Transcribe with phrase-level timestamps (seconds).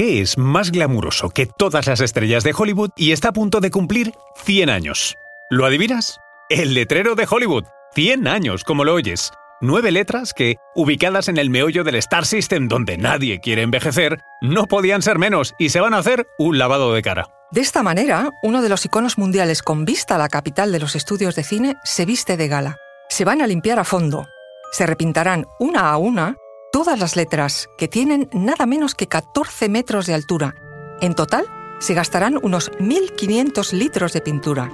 [0.00, 3.70] ¿Qué es más glamuroso que todas las estrellas de Hollywood y está a punto de
[3.70, 4.14] cumplir
[4.46, 5.18] 100 años?
[5.50, 6.18] ¿Lo adivinas?
[6.48, 7.64] El letrero de Hollywood.
[7.94, 9.30] 100 años, como lo oyes.
[9.60, 14.64] Nueve letras que, ubicadas en el meollo del Star System donde nadie quiere envejecer, no
[14.64, 17.28] podían ser menos y se van a hacer un lavado de cara.
[17.50, 20.96] De esta manera, uno de los iconos mundiales con vista a la capital de los
[20.96, 22.78] estudios de cine se viste de gala.
[23.10, 24.26] Se van a limpiar a fondo.
[24.72, 26.36] Se repintarán una a una
[26.72, 30.54] todas las letras, que tienen nada menos que 14 metros de altura.
[31.00, 31.46] En total,
[31.80, 34.70] se gastarán unos 1.500 litros de pintura.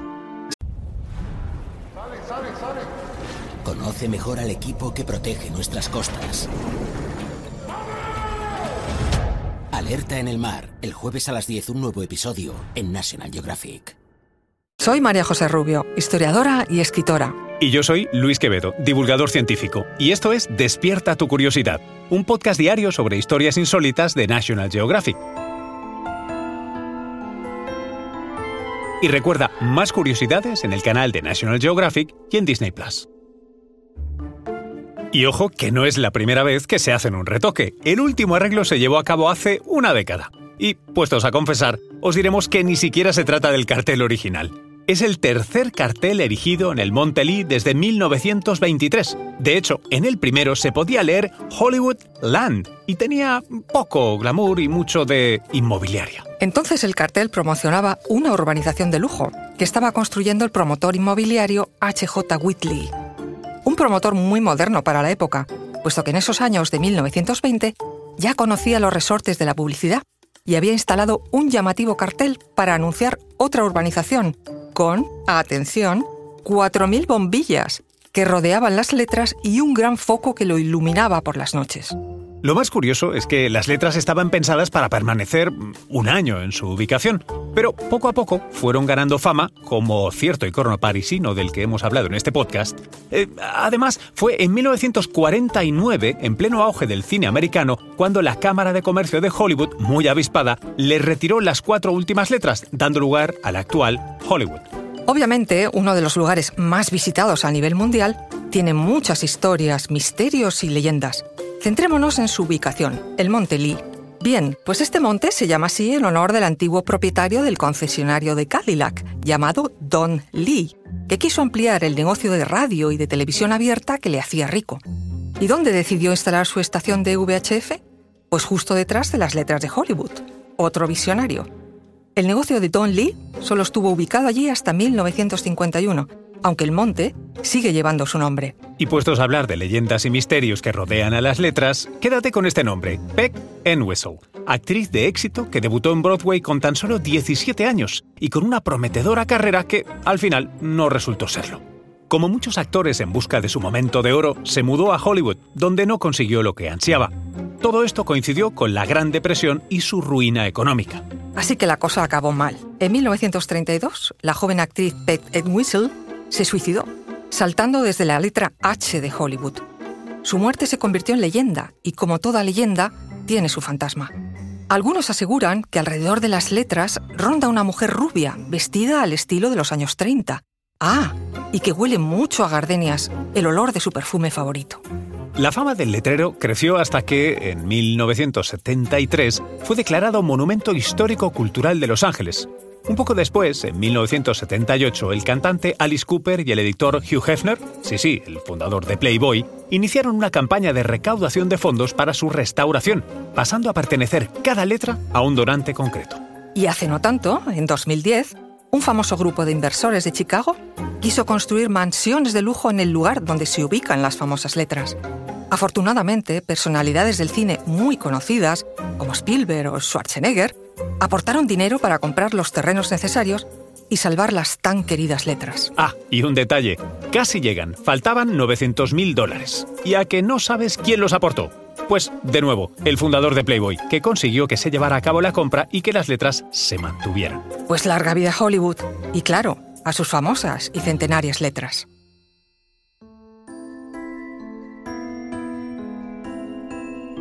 [3.65, 6.49] Conoce mejor al equipo que protege nuestras costas.
[9.73, 10.71] Alerta en el mar.
[10.83, 14.06] El jueves a las 10 un nuevo episodio en National Geographic.
[14.87, 17.35] Soy María José Rubio, historiadora y escritora.
[17.61, 19.85] Y yo soy Luis Quevedo, divulgador científico.
[19.99, 25.17] Y esto es Despierta tu curiosidad, un podcast diario sobre historias insólitas de National Geographic.
[29.03, 33.09] Y recuerda más curiosidades en el canal de National Geographic y en Disney Plus.
[35.11, 37.75] Y ojo que no es la primera vez que se hacen un retoque.
[37.85, 40.31] El último arreglo se llevó a cabo hace una década.
[40.61, 44.66] Y, puestos a confesar, os diremos que ni siquiera se trata del cartel original.
[44.87, 49.19] Es el tercer cartel erigido en el Monte Lee desde 1923.
[49.41, 53.43] De hecho, en el primero se podía leer Hollywood Land y tenía
[53.73, 56.23] poco glamour y mucho de inmobiliaria.
[56.39, 62.37] Entonces el cartel promocionaba una urbanización de lujo que estaba construyendo el promotor inmobiliario H.J.
[62.37, 62.89] Whitley.
[63.65, 65.49] Un promotor muy moderno para la época,
[65.83, 67.75] puesto que en esos años de 1920
[68.19, 70.05] ya conocía los resortes de la publicidad
[70.45, 74.37] y había instalado un llamativo cartel para anunciar otra urbanización
[74.77, 76.05] con, atención,
[76.45, 77.83] 4.000 bombillas
[78.13, 81.97] que rodeaban las letras y un gran foco que lo iluminaba por las noches.
[82.43, 85.51] Lo más curioso es que las letras estaban pensadas para permanecer
[85.89, 90.79] un año en su ubicación, pero poco a poco fueron ganando fama, como cierto icono
[90.79, 92.79] parisino del que hemos hablado en este podcast.
[93.11, 98.83] Eh, además, fue en 1949, en pleno auge del cine americano, cuando la Cámara de
[98.83, 104.19] Comercio de Hollywood, muy avispada, le retiró las cuatro últimas letras, dando lugar al actual
[104.29, 104.61] Hollywood.
[105.07, 108.17] Obviamente, uno de los lugares más visitados a nivel mundial
[108.51, 111.25] tiene muchas historias, misterios y leyendas.
[111.67, 113.77] Centrémonos en su ubicación, el Monte Lee.
[114.23, 118.47] Bien, pues este monte se llama así en honor del antiguo propietario del concesionario de
[118.47, 120.77] Cadillac, llamado Don Lee,
[121.09, 124.79] que quiso ampliar el negocio de radio y de televisión abierta que le hacía rico.
[125.41, 127.73] ¿Y dónde decidió instalar su estación de VHF?
[128.29, 130.13] Pues justo detrás de las letras de Hollywood.
[130.57, 131.49] Otro visionario.
[132.15, 136.07] El negocio de Don Lee solo estuvo ubicado allí hasta 1951,
[136.47, 137.13] aunque el monte
[137.43, 138.55] sigue llevando su nombre.
[138.79, 142.47] Y puestos a hablar de leyendas y misterios que rodean a las letras, quédate con
[142.47, 143.35] este nombre, Beck
[143.65, 148.45] Entwistle, actriz de éxito que debutó en Broadway con tan solo 17 años y con
[148.45, 151.61] una prometedora carrera que, al final, no resultó serlo.
[152.07, 155.85] Como muchos actores en busca de su momento de oro, se mudó a Hollywood, donde
[155.85, 157.11] no consiguió lo que ansiaba.
[157.61, 161.03] Todo esto coincidió con la Gran Depresión y su ruina económica.
[161.35, 162.57] Así que la cosa acabó mal.
[162.79, 165.91] En 1932, la joven actriz Beth Entwistle
[166.29, 166.85] se suicidó,
[167.31, 169.61] saltando desde la letra H de Hollywood.
[170.23, 172.93] Su muerte se convirtió en leyenda y, como toda leyenda,
[173.27, 174.11] tiene su fantasma.
[174.69, 179.57] Algunos aseguran que alrededor de las letras ronda una mujer rubia, vestida al estilo de
[179.57, 180.43] los años 30.
[180.81, 181.15] Ah,
[181.53, 184.83] y que huele mucho a gardenias, el olor de su perfume favorito.
[185.37, 191.87] La fama del letrero creció hasta que, en 1973, fue declarado Monumento Histórico Cultural de
[191.87, 192.49] Los Ángeles,
[192.89, 197.99] un poco después, en 1978, el cantante Alice Cooper y el editor Hugh Hefner, sí,
[197.99, 203.05] sí, el fundador de Playboy, iniciaron una campaña de recaudación de fondos para su restauración,
[203.35, 206.17] pasando a pertenecer cada letra a un donante concreto.
[206.55, 208.37] Y hace no tanto, en 2010,
[208.71, 210.57] un famoso grupo de inversores de Chicago
[211.01, 214.97] quiso construir mansiones de lujo en el lugar donde se ubican las famosas letras.
[215.51, 218.67] Afortunadamente, personalidades del cine muy conocidas,
[218.99, 220.57] como Spielberg o Schwarzenegger,
[221.01, 223.47] aportaron dinero para comprar los terrenos necesarios
[223.89, 225.73] y salvar las tan queridas letras.
[225.77, 226.77] Ah, y un detalle,
[227.13, 229.67] casi llegan, faltaban 900 mil dólares.
[229.85, 231.51] ¿Y a que no sabes quién los aportó?
[231.89, 235.33] Pues, de nuevo, el fundador de Playboy, que consiguió que se llevara a cabo la
[235.33, 237.43] compra y que las letras se mantuvieran.
[237.69, 238.79] Pues larga vida Hollywood,
[239.13, 241.87] y claro, a sus famosas y centenarias letras.